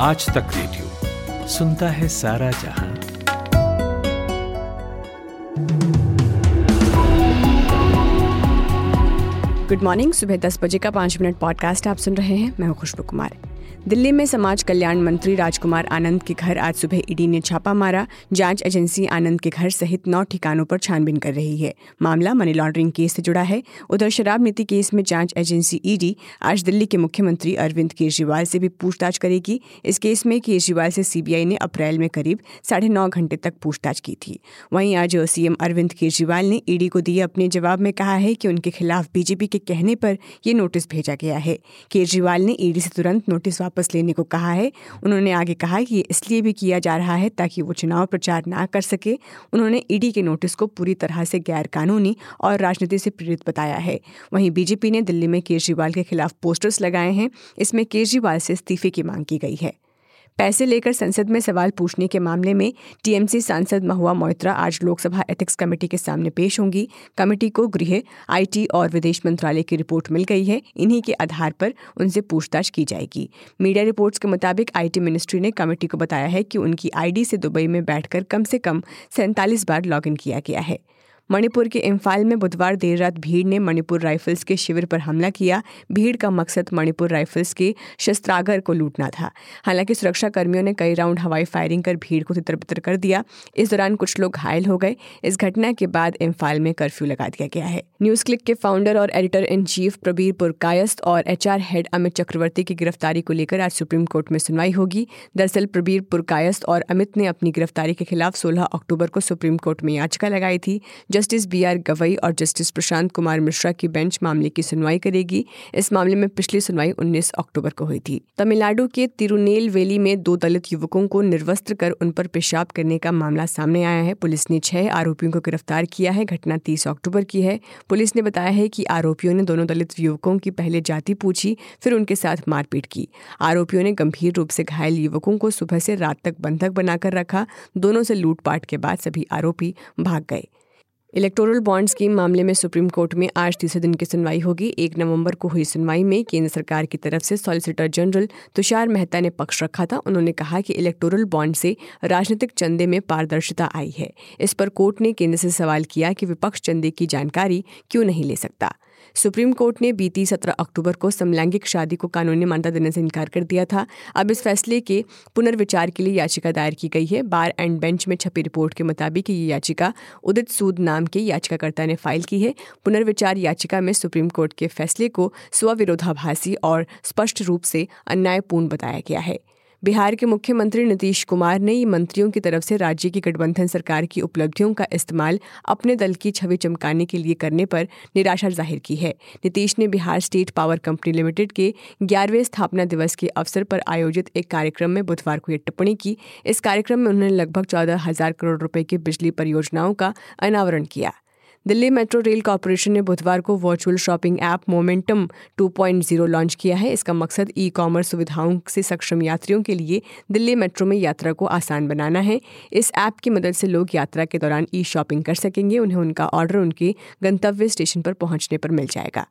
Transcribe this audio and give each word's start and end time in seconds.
आज 0.00 0.26
तक 0.26 0.50
रेडियो 0.56 1.46
सुनता 1.48 1.88
है 1.88 2.08
सारा 2.08 2.50
जहाँ। 2.50 2.94
गुड 9.68 9.82
मॉर्निंग 9.82 10.12
सुबह 10.12 10.36
दस 10.36 10.58
बजे 10.62 10.78
का 10.78 10.90
पाँच 10.90 11.20
मिनट 11.20 11.36
पॉडकास्ट 11.36 11.86
आप 11.86 11.96
सुन 11.96 12.14
रहे 12.14 12.36
हैं। 12.36 12.54
मैं 12.60 12.66
हूँ 12.66 12.76
खुशबू 12.76 13.02
कुमार। 13.02 13.36
दिल्ली 13.88 14.10
में 14.12 14.24
समाज 14.26 14.62
कल्याण 14.62 15.00
मंत्री 15.00 15.34
राजकुमार 15.34 15.86
आनंद 15.86 16.22
के 16.22 16.34
घर 16.34 16.58
आज 16.58 16.74
सुबह 16.74 17.00
ईडी 17.10 17.26
ने 17.26 17.40
छापा 17.40 17.72
मारा। 17.74 18.06
जाँच 18.32 18.62
एजेंसी 18.62 19.04
आनंद 19.06 19.40
के 19.40 19.50
घर 19.50 19.70
सहित 19.70 20.08
नौ 20.08 20.22
ठिकानों 20.22 20.64
पर 20.64 20.78
छानबीन 20.78 21.16
कर 21.16 21.32
रही 21.34 21.56
है। 21.58 21.72
मामला 22.02 22.34
मनी 22.34 22.52
लॉन्ड्रिंग 22.52 22.90
केस 22.92 23.12
से 23.12 23.22
जुड़ा 23.22 23.42
है। 23.42 23.62
उधर 23.90 24.08
शराब 24.08 24.42
नीति 24.44 24.64
केस 24.64 24.92
में 24.94 25.02
जाँच 25.02 25.32
एजेंसी 25.36 25.80
ईडी 25.84 26.14
आज 26.42 26.62
दिल्ली 26.62 26.86
के 26.86 26.96
मुख्यमंत्री 26.96 27.54
अरविंद 27.54 27.92
केजरीवाल 27.92 28.44
से 28.44 28.58
भी 28.58 28.68
पूछताछ 28.68 29.18
करेगी। 29.18 29.60
इस 29.84 29.98
केस 29.98 30.26
में 30.26 30.40
केजरीवाल 30.40 30.90
से 30.90 31.02
सीबीआई 31.02 31.44
ने 31.44 31.56
अप्रैल 31.56 31.98
में 31.98 32.08
करीब 32.08 32.38
साढ़े 32.64 32.88
नौ 32.88 33.08
घंटे 33.08 33.36
तक 33.36 33.54
पूछताछ 33.62 34.00
की 34.00 34.16
थी। 34.26 34.38
वहीं 34.72 34.94
आज 34.96 35.16
सीएम 35.16 35.56
अरविंद 35.60 35.92
केजरीवाल 35.92 36.46
ने 36.46 36.60
ईडी 36.68 36.88
को 36.88 37.00
दिए 37.00 37.20
अपने 37.20 37.48
जवाब 37.48 37.78
में 37.78 37.92
कहा 37.92 38.16
है 38.16 38.34
कि 38.34 38.48
उनके 38.48 38.70
खिलाफ 38.70 39.08
बीजेपी 39.14 39.46
के 39.46 39.58
कहने 39.64 39.94
पर 39.94 40.18
यह 40.46 40.54
नोटिस 40.54 40.88
भेजा 40.90 41.14
गया 41.14 41.38
है। 41.38 41.58
केजरीवाल 41.90 42.42
ने 42.42 42.56
ईडी 42.60 42.80
से 42.80 42.90
तुरंत 42.96 43.28
नोटिस 43.28 43.60
वापस 43.60 43.76
लेने 43.94 44.12
को 44.12 44.22
कहा 44.22 44.52
है। 44.52 44.72
उन्होंने 45.04 45.32
आगे 45.32 45.54
कहा 45.54 45.82
कि 45.82 45.94
ये 45.94 46.04
इसलिए 46.10 46.42
भी 46.42 46.52
किया 46.52 46.78
जा 46.78 46.96
रहा 46.96 47.14
है 47.14 47.28
ताकि 47.28 47.62
वो 47.62 47.72
चुनाव 47.72 48.06
प्रचार 48.06 48.42
ना 48.46 48.66
कर 48.66 48.80
सके। 48.80 49.18
उन्होंने 49.52 49.84
ईडी 49.90 50.12
के 50.12 50.22
नोटिस 50.22 50.54
को 50.54 50.66
पूरी 50.66 50.94
तरह 50.94 51.24
से 51.24 51.38
गैर 51.38 51.66
कानूनी 51.66 52.16
और 52.40 52.58
राजनीति 52.58 52.98
से 52.98 53.10
प्रेरित 53.10 53.40
बताया 53.46 53.76
है। 53.76 54.00
वहीं 54.34 54.50
बीजेपी 54.50 54.90
ने 54.90 55.02
दिल्ली 55.02 55.26
में 55.26 55.42
केजरीवाल 55.42 55.92
के 55.92 56.02
खिलाफ 56.02 56.32
पोस्टर्स 56.42 56.80
लगाए 56.80 57.12
हैं। 57.12 57.30
इसमें 57.58 57.86
केजरीवाल 57.86 58.38
से 58.38 58.52
इस्तीफे 58.52 58.90
की 58.90 59.02
मांग 59.02 59.24
की 59.24 59.38
गई 59.38 59.58
है। 59.62 59.72
पैसे 60.38 60.66
लेकर 60.66 60.92
संसद 60.92 61.30
में 61.30 61.38
सवाल 61.40 61.70
पूछने 61.70 62.06
के 62.06 62.18
मामले 62.18 62.52
में 62.54 62.72
टीएमसी 63.04 63.40
सांसद 63.40 63.84
महुआ 63.84 64.12
मोइत्रा 64.12 64.52
आज 64.52 64.78
लोकसभा 64.84 65.24
एथिक्स 65.30 65.54
कमेटी 65.54 65.86
के 65.86 65.96
सामने 65.96 66.30
पेश 66.30 66.58
होंगी। 66.60 66.88
कमेटी 67.18 67.48
को 67.50 67.66
गृह, 67.66 68.02
आईटी 68.28 68.64
और 68.66 68.90
विदेश 68.90 69.20
मंत्रालय 69.26 69.62
की 69.62 69.76
रिपोर्ट 69.76 70.10
मिल 70.10 70.24
गई 70.24 70.44
है। 70.44 70.60
इन्हीं 70.76 71.00
के 71.02 71.12
आधार 71.12 71.54
पर 71.60 71.74
उनसे 71.96 72.20
पूछताछ 72.20 72.70
की 72.70 72.84
जाएगी। 72.84 73.28
मीडिया 73.60 73.84
रिपोर्ट्स 73.84 74.18
के 74.18 74.28
मुताबिक 74.28 74.70
आईटी 74.76 75.00
मिनिस्ट्री 75.00 75.40
ने 75.40 75.50
कमेटी 75.50 75.86
को 75.86 75.98
बताया 75.98 76.26
है 76.26 76.42
कि 76.42 76.58
उनकी 76.58 76.90
आईडी 76.96 77.24
से 77.24 77.36
दुबई 77.36 77.66
में 77.66 77.84
बैठकर 77.84 78.22
कम 78.22 78.44
से 78.44 78.58
कम 78.58 78.82
सैंतालीस 79.10 79.66
बार 79.66 79.84
लॉगिन 79.84 80.16
किया 80.16 80.40
गया 80.46 80.60
है। 80.60 80.78
मणिपुर 81.30 81.68
के 81.68 81.78
इम्फाल 81.78 82.24
में 82.24 82.38
बुधवार 82.38 82.76
देर 82.76 82.98
रात 82.98 83.18
भीड़ 83.18 83.46
ने 83.46 83.58
मणिपुर 83.58 84.00
राइफल्स 84.00 84.44
के 84.44 84.56
शिविर 84.56 84.84
पर 84.84 84.98
हमला 84.98 85.30
किया। 85.30 85.62
भीड़ 85.92 86.16
का 86.16 86.30
मकसद 86.30 86.68
मणिपुर 86.72 87.10
राइफल्स 87.10 87.52
के 87.54 87.74
शस्त्रागर 87.98 88.60
को 88.60 88.72
लूटना 88.72 89.10
था। 89.10 89.30
हालाँकि 89.66 89.94
सुरक्षा 89.94 90.28
कर्मियों 90.28 90.62
ने 90.62 90.74
कई 90.74 90.94
राउंड 90.94 91.18
हवाई 91.18 91.44
फायरिंग 91.44 91.82
कर 91.82 91.96
भीड़ 91.96 92.24
को 92.24 92.34
तितर 92.34 92.56
बितर 92.56 92.78
कर 92.78 92.96
दिया। 92.96 93.24
इस 93.56 93.70
दौरान 93.70 93.96
कुछ 93.96 94.20
लोग 94.20 94.34
घायल 94.34 94.64
हो 94.64 94.78
गए। 94.78 94.96
इस 95.24 95.36
घटना 95.36 95.72
के 95.72 95.86
बाद 95.86 96.16
इम्फाल 96.20 96.60
में 96.60 96.74
कर्फ्यू 96.74 97.08
लगा 97.08 97.28
दिया 97.28 97.48
गया 97.54 97.66
है। 97.66 97.82
न्यूज़ 98.02 98.24
क्लिक 98.24 98.42
के 98.42 98.54
फाउंडर 98.54 98.96
और 98.96 99.10
editor 99.10 99.44
in 99.44 99.64
chief 99.64 99.96
Prabir 99.96 100.32
Purkayastha 100.32 101.00
और 101.00 101.24
एचआर 101.26 101.60
हेड 101.60 101.88
अमित 101.92 102.14
चक्रवर्ती 102.14 102.64
की 102.64 102.74
गिरफ्तारी 102.74 103.20
को 103.20 103.32
लेकर 103.32 103.60
आज 103.60 103.70
सुप्रीम 103.70 104.04
कोर्ट 104.04 104.32
में 104.32 104.38
सुनवाई 104.38 104.70
होगी। 104.70 105.06
दरअसल 105.36 105.66
प्रबीर 105.66 106.00
पुरकायस्त 106.00 106.64
और 106.64 106.84
अमित 106.90 107.16
ने 107.16 107.26
अपनी 107.26 107.50
गिरफ्तारी 107.50 107.94
के 107.94 108.04
खिलाफ 108.04 108.36
16 108.36 108.62
अक्टूबर 108.62 109.06
को 109.06 109.20
सुप्रीम 109.20 109.56
कोर्ट 109.56 109.82
में 109.82 109.94
याचिका 109.94 110.28
लगाई 110.28 110.58
थी 110.58 110.80
जस्टिस 111.18 111.46
बी 111.46 111.64
आर 111.64 111.78
गवई 111.78 112.14
और 112.14 112.32
जस्टिस 112.32 112.70
प्रशांत 112.70 113.12
कुमार 113.12 113.40
मिश्रा 113.40 113.72
की 113.72 113.88
बेंच 113.88 114.18
मामले 114.22 114.48
की 114.48 114.62
सुनवाई 114.62 114.98
करेगी। 114.98 115.46
इस 115.74 115.92
मामले 115.92 116.14
में 116.14 116.28
पिछली 116.28 116.60
सुनवाई 116.60 116.90
19 116.90 117.30
अक्टूबर 117.30 117.70
को 117.70 117.84
हुई 117.84 117.98
थी। 117.98 118.20
तमिलनाडु 118.38 118.86
के 118.86 119.06
तिरुनेल 119.06 119.48
तिरुनेलवेली 119.48 119.98
में 119.98 120.22
दो 120.22 120.36
दलित 120.36 120.72
युवकों 120.72 121.08
को 121.08 121.20
निर्वस्त्र 121.22 121.74
कर 121.74 121.90
उन 121.90 122.10
पर 122.10 122.26
पेशाब 122.26 122.66
करने 122.66 122.98
का 122.98 123.12
मामला 123.12 123.46
सामने 123.46 123.84
आया 123.84 124.02
है। 124.02 124.14
पुलिस 124.14 124.50
ने 124.50 124.58
छह 124.58 124.90
आरोपियों 124.92 125.32
को 125.32 125.40
गिरफ़्तार 125.40 125.84
किया 125.84 126.12
है। 126.12 126.24
घटना 126.24 126.56
तीस 126.56 126.88
अक्टूबर 126.88 127.24
की 127.24 127.42
है। 127.42 127.60
पुलिस 127.88 128.16
ने 128.16 128.22
बताया 128.22 128.50
है 128.50 128.68
कि 128.68 128.84
आरोपियों 128.84 129.34
ने 129.34 129.42
दोनों 129.42 129.66
दलित 129.66 130.00
युवकों 130.00 130.38
की 130.38 130.50
पहले 130.50 130.80
जाति 130.80 131.14
पूछी, 131.14 131.56
फिर 131.80 131.92
उनके 131.92 132.16
साथ 132.16 132.36
मारपीट 132.48 132.86
की। 132.86 133.08
आरोपियों 133.40 133.82
ने 133.82 133.92
गंभीर 133.92 134.32
रूप 134.32 134.48
से 134.48 134.64
घायल 134.64 134.98
युवकों 134.98 135.38
को 135.38 135.50
सुबह 135.50 135.78
से 135.78 135.94
रात 135.94 136.16
तक 136.24 136.34
बंधक 136.40 136.70
बनाकर 136.70 137.12
रखा। 137.12 137.46
दोनों 137.76 138.02
से 138.02 138.14
लूटपाट 138.14 138.64
के 138.64 138.76
बाद 138.76 138.98
सभी 138.98 139.26
आरोपी 139.32 139.74
भाग 140.00 140.24
गए। 140.30 140.48
इलेक्टोरल 141.14 141.58
बॉन्ड 141.58 141.88
स्कीम 141.88 142.14
मामले 142.14 142.42
में 142.42 142.54
सुप्रीम 142.54 142.88
कोर्ट 142.88 143.14
में 143.14 143.28
आज 143.36 143.56
तीसरे 143.60 143.80
दिन 143.80 143.94
की 143.94 144.04
सुनवाई 144.04 144.40
होगी। 144.40 144.74
एक 144.78 144.98
नवंबर 144.98 145.34
को 145.34 145.48
हुई 145.48 145.64
सुनवाई 145.64 146.04
में 146.04 146.24
केंद्र 146.24 146.48
सरकार 146.48 146.86
की 146.86 146.98
तरफ़ 146.98 147.22
से 147.22 147.36
सॉलिसिटर 147.36 147.86
जनरल 147.86 148.28
तुषार 148.54 148.88
मेहता 148.88 149.20
ने 149.20 149.30
पक्ष 149.30 149.62
रखा 149.62 149.86
था। 149.86 149.96
उन्होंने 149.96 150.32
कहा 150.32 150.60
कि 150.60 150.72
इलेक्टोरल 150.72 151.24
बॉन्ड 151.24 151.56
से 151.56 151.76
राजनीतिक 152.04 152.52
चंदे 152.56 152.86
में 152.86 153.00
पारदर्शिता 153.00 153.70
आई 153.74 153.94
है। 153.98 154.12
इस 154.40 154.52
पर 154.52 154.68
कोर्ट 154.68 155.00
ने 155.00 155.12
केंद्र 155.12 155.36
से 155.36 155.50
सवाल 155.50 155.84
किया 155.84 156.12
कि 156.12 156.26
विपक्ष 156.26 156.60
चंदे 156.60 156.90
की 156.90 157.06
जानकारी 157.06 157.64
क्यों 157.90 158.04
नहीं 158.04 158.24
ले 158.24 158.36
सकता। 158.36 158.74
सुप्रीम 159.14 159.52
कोर्ट 159.52 159.82
ने 159.82 159.92
बीती 159.92 160.26
सत्रह 160.26 160.52
अक्टूबर 160.52 160.92
को 160.92 161.10
समलैंगिक 161.10 161.66
शादी 161.66 161.96
को 161.96 162.08
कानूनी 162.08 162.44
मान्यता 162.44 162.70
देने 162.70 162.90
से 162.90 163.00
इनकार 163.00 163.28
कर 163.28 163.44
दिया 163.44 163.64
था। 163.64 163.86
अब 164.16 164.30
इस 164.30 164.42
फैसले 164.42 164.80
के 164.80 165.04
पुनर्विचार 165.36 165.90
के 165.90 166.02
लिए 166.02 166.14
याचिका 166.14 166.52
दायर 166.52 166.74
की 166.74 166.88
गई 166.88 167.06
है। 167.06 167.22
बार 167.22 167.54
एंड 167.58 167.78
बेंच 167.80 168.08
में 168.08 168.16
छपी 168.16 168.42
रिपोर्ट 168.42 168.74
के 168.74 168.84
मुताबिक 168.84 169.30
ये 169.30 169.46
याचिका 169.46 169.92
उदित 170.24 170.48
सूद 170.48 170.78
नाम 170.78 171.06
के 171.06 171.20
याचिकाकर्ता 171.20 171.86
ने 171.86 171.94
फ़ाइल 171.94 172.22
की 172.22 172.40
है। 172.42 172.54
पुनर्विचार 172.84 173.36
याचिका 173.36 173.80
में 173.80 173.92
सुप्रीम 173.92 174.28
कोर्ट 174.28 174.52
के 174.52 174.66
फैसले 174.66 175.08
को 175.08 175.32
स्वविरोधाभासी 175.52 176.54
और 176.54 176.86
स्पष्ट 177.04 177.42
रूप 177.42 177.62
से 177.62 177.86
अन्यायपूर्ण 178.06 178.68
बताया 178.68 179.00
गया 179.08 179.20
है। 179.20 179.38
बिहार 179.82 180.14
के 180.14 180.26
मुख्यमंत्री 180.26 180.84
नीतीश 180.84 181.22
कुमार 181.24 181.58
ने 181.60 181.84
मंत्रियों 181.84 182.30
की 182.30 182.40
तरफ़ 182.40 182.62
से 182.64 182.76
राज्य 182.76 183.10
की 183.10 183.20
गठबंधन 183.20 183.66
सरकार 183.66 184.06
की 184.06 184.20
उपलब्धियों 184.20 184.72
का 184.74 184.86
इस्तेमाल 184.92 185.38
अपने 185.68 185.94
दल 185.96 186.14
की 186.14 186.30
छवि 186.30 186.56
चमकाने 186.56 187.04
के 187.04 187.18
लिए 187.18 187.34
करने 187.34 187.64
पर 187.64 187.86
निराशा 188.16 188.48
ज़ाहिर 188.48 188.78
की 188.78 188.96
है। 188.96 189.14
नीतीश 189.44 189.78
ने 189.78 189.88
Bihar 189.88 190.20
state 190.20 190.50
power 190.50 190.78
company 190.78 191.12
limited 191.12 191.52
के 191.52 191.72
ग्यारहवें 192.02 192.42
स्थापना 192.44 192.84
दिवस 192.86 193.14
के 193.14 193.28
अवसर 193.28 193.64
पर 193.64 193.82
आयोजित 193.88 194.30
एक 194.36 194.50
कार्यक्रम 194.50 194.90
में 194.90 195.04
बुधवार 195.06 195.38
को 195.38 195.52
यह 195.52 195.58
टिप्पणी 195.58 195.94
की। 195.94 196.16
इस 196.46 196.60
कार्यक्रम 196.60 196.98
में 196.98 197.06
उन्होंने 197.06 197.34
लगभग 197.34 197.66
चौदह 197.66 198.02
हज़ार 198.06 198.32
करोड़ 198.32 198.58
रुपए 198.60 198.84
की 198.84 198.98
बिजली 198.98 199.30
परियोजनाओं 199.32 199.94
का 199.94 200.12
अनावरण 200.40 200.84
किया। 200.84 201.12
दिल्ली 201.66 201.88
मेट्रो 201.90 202.20
रेल 202.20 202.40
कॉरपोरेशन 202.40 202.92
ने 202.92 203.00
बुधवार 203.02 203.40
को 203.40 203.56
virtual 203.56 203.96
shopping 203.96 204.38
app 204.40 204.60
momentum 204.68 205.28
2.0 205.58 206.26
launch 206.26 206.54
किया 206.54 206.76
है। 206.76 206.92
इसका 206.92 207.12
मकसद 207.12 207.52
ई 207.58 207.68
कॉमर्स 207.70 208.08
सुविधाओं 208.08 208.60
से 208.68 208.82
सक्षम 208.82 209.22
यात्रियों 209.22 209.62
के 209.62 209.74
लिए 209.74 210.02
दिल्ली 210.32 210.54
मेट्रो 210.54 210.86
में 210.86 210.96
यात्रा 210.96 211.32
को 211.32 211.46
आसान 211.46 211.88
बनाना 211.88 212.20
है। 212.20 212.40
इस 212.72 212.92
ऐप 212.98 213.18
की 213.18 213.30
मदद 213.30 213.52
से 213.52 213.66
लोग 213.66 213.94
यात्रा 213.94 214.24
के 214.24 214.38
दौरान 214.38 214.66
ई 214.74 214.84
शॉपिंग 214.84 215.24
कर 215.24 215.34
सकेंगे। 215.34 215.78
उन्हें 215.78 215.98
उनका 215.98 216.26
ऑर्डर 216.26 216.56
उनके 216.56 216.94
गंतव्य 217.22 217.68
स्टेशन 217.68 218.02
पर 218.02 218.12
पहुँचने 218.12 218.58
पर 218.58 218.70
मिल 218.70 218.86
जाएगा। 218.86 219.26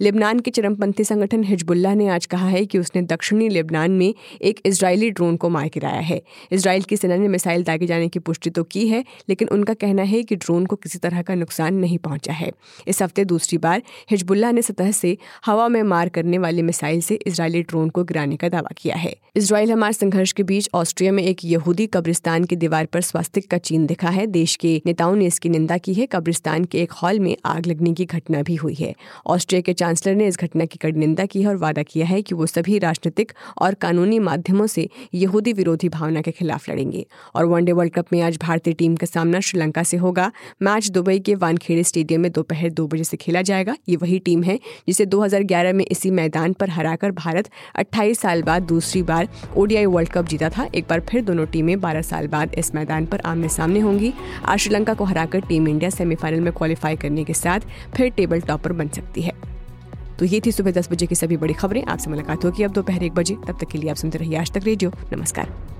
लेबनान 0.00 0.38
के 0.40 0.50
चरमपंथी 0.50 1.04
संगठन 1.04 1.42
हिजबुल्ला 1.44 1.94
ने 1.94 2.08
आज 2.08 2.26
कहा 2.26 2.46
है 2.48 2.66
कि 2.66 2.78
उसने 2.78 3.02
दक्षिणी 3.02 3.48
लेबनान 3.48 3.90
में 3.90 4.14
एक 4.42 4.60
इसराइली 4.66 5.10
ड्रोन 5.10 5.36
को 5.36 5.48
मार 5.48 5.66
गिराया 5.66 6.00
है। 6.00 6.22
इसराइल 6.52 6.82
की 6.82 6.96
सेना 6.96 7.16
ने 7.16 7.28
मिसाइल 7.28 7.64
दागे 7.64 7.86
जाने 7.86 8.08
की 8.08 8.18
पुष्टि 8.18 8.50
तो 8.50 8.64
की 8.64 8.88
है, 8.88 9.04
लेकिन 9.28 9.48
उनका 9.48 9.74
कहना 9.74 10.02
है 10.02 10.22
कि 10.22 10.36
ड्रोन 10.36 10.66
को 10.66 10.76
किसी 10.76 10.98
तरह 10.98 11.22
का 11.22 11.34
नुकसान 11.34 11.69
नहीं 11.74 11.98
पहुँचा 11.98 12.32
है। 12.32 12.50
इस 12.88 13.02
हफ़्ते 13.02 13.24
दूसरी 13.24 13.58
बार 13.58 13.82
हिजबुल्ला 14.10 14.50
ने 14.50 14.62
सतह 14.62 14.90
से 14.90 15.16
हवा 15.46 15.68
में 15.68 15.82
मार 15.82 16.08
करने 16.08 16.38
वाली 16.38 16.62
मिसाइल 16.62 17.00
से 17.00 17.14
इसराइली 17.26 17.62
ड्रोन 17.62 17.88
को 17.88 18.04
गिराने 18.04 18.36
का 18.36 18.48
दावा 18.48 18.74
किया 18.76 18.96
है। 18.96 19.14
इसराइल 19.36 19.72
हमार 19.72 19.92
संघर्ष 19.92 20.32
के 20.32 20.42
बीच 20.42 20.68
ऑस्ट्रिया 20.74 21.12
में 21.12 21.22
एक 21.22 21.44
यहूदी 21.44 21.86
कब्रिस्तान 21.86 22.44
की 22.44 22.56
दीवार 22.56 22.86
पर 22.86 23.00
स्वास्तिक 23.00 23.50
का 23.50 23.58
चीन 23.58 23.86
दिखा 23.86 24.10
है। 24.10 24.26
देश 24.26 24.56
के 24.56 24.82
नेताओं 24.86 25.16
ने 25.16 25.26
इसकी 25.26 25.48
निंदा 25.48 25.78
की 25.78 25.94
है। 25.94 26.06
कब्रिस्तान 26.06 26.64
के 26.64 26.80
एक 26.82 26.92
हॉल 26.92 27.20
में 27.20 27.36
आग 27.44 27.66
लगने 27.66 27.92
की 27.92 28.04
घटना 28.04 28.42
भी 28.42 28.54
हुई 28.54 28.74
है। 28.74 28.94
ऑस्ट्रिया 29.26 29.60
के 29.60 29.72
चांसलर 29.72 30.14
ने 30.14 30.26
इस 30.26 30.38
घटना 30.38 30.64
की 30.64 30.78
कड़ी 30.78 30.98
निंदा 30.98 31.26
की 31.26 31.42
है 31.42 31.48
और 31.48 31.56
वादा 31.56 31.82
किया 31.82 32.06
है 32.06 32.22
कि 32.22 32.34
वो 32.34 32.46
सभी 32.46 32.78
राजनीतिक 32.78 33.32
और 33.58 33.74
कानूनी 33.74 34.18
माध्यमों 34.18 34.66
से 34.66 34.88
यहूदी 35.14 35.52
विरोधी 35.52 35.88
भावना 35.88 36.20
के 36.20 36.30
खिलाफ 36.30 36.68
लड़ेंगे। 36.70 37.06
और 37.34 37.44
वनडे 37.44 37.72
वर्ल्ड 37.72 37.92
कप 37.92 38.12
में 38.12 38.20
आज 38.22 38.38
भारतीय 38.42 38.74
टीम 38.74 38.96
का 38.96 39.06
सामना 39.06 39.40
श्रीलंका 39.40 39.82
से 39.82 39.96
होगा। 39.96 40.30
मैच 40.62 40.88
दुबई 40.90 41.18
के 41.18 41.34
वानखेड़े 41.60 41.82
स्टेडियम 41.84 42.20
में 42.20 42.30
दोपहर 42.32 42.70
दो 42.70 42.86
बजे 42.86 43.04
से 43.04 43.16
खेला 43.16 43.42
जाएगा। 43.42 43.76
ये 43.88 43.96
वही 43.96 44.18
टीम 44.18 44.42
है 44.42 44.58
जिसे 44.86 45.06
2011 45.06 45.72
में 45.72 45.84
इसी 45.84 46.10
मैदान 46.10 46.52
पर 46.52 46.70
हराकर 46.70 47.10
भारत 47.10 47.50
28 47.76 48.18
साल 48.18 48.42
बाद 48.42 48.62
दूसरी 48.62 49.02
बार 49.02 49.28
ओडीआई 49.56 49.86
वर्ल्ड 49.86 50.08
कप 50.08 50.26
जीता 50.26 50.48
था। 50.48 50.68
एक 50.74 50.84
बार 50.90 51.00
फिर 51.00 51.24
दोनों 51.24 51.46
टीमें 51.46 51.80
12 51.80 52.02
साल 52.02 52.26
बाद 52.26 52.54
इस 52.54 52.74
मैदान 52.74 53.06
पर 53.06 53.20
आमने 53.20 53.48
सामने 53.48 53.80
होंगी। 53.80 54.12
आज 54.44 54.58
श्रीलंका 54.58 54.94
को 54.94 55.04
हराकर 55.04 55.40
टीम 55.40 55.68
इंडिया 55.68 55.90
सेमीफाइनल 55.90 56.40
में 56.40 56.52
क्वालिफाई 56.52 56.96
करने 56.96 57.24
के 57.24 57.34
साथ 57.34 57.60
फिर 57.96 58.10
टेबल 58.10 58.40
टॉपर 58.40 58.72
बन 58.72 58.88
सकती 58.88 59.22
है। 59.22 59.32
तो 60.18 60.24
ये 60.24 60.40
थी 60.46 60.52
सुबह 60.52 60.70
दस 60.70 60.90
बजे 60.92 61.06
की 61.06 61.14
सभी 61.14 61.36
बड़ी 61.36 61.54
खबरें। 61.54 61.82
आपसे 61.84 62.10
मुलाकात 62.10 62.44
होगी 62.44 62.62
अब 62.62 62.70
दोपहर 62.70 63.02
एक 63.02 63.12
बजे। 63.12 63.36
तब 63.48 63.58
तक 63.60 63.70
के 63.72 63.78
लिए 63.78 63.90
आप 63.90 63.96
सुनते 63.96 64.18
रहिए 64.18 64.38
आज 64.38 64.52
तक 64.52 64.64
रेडियो। 64.64 64.92
नमस्कार। 65.12 65.79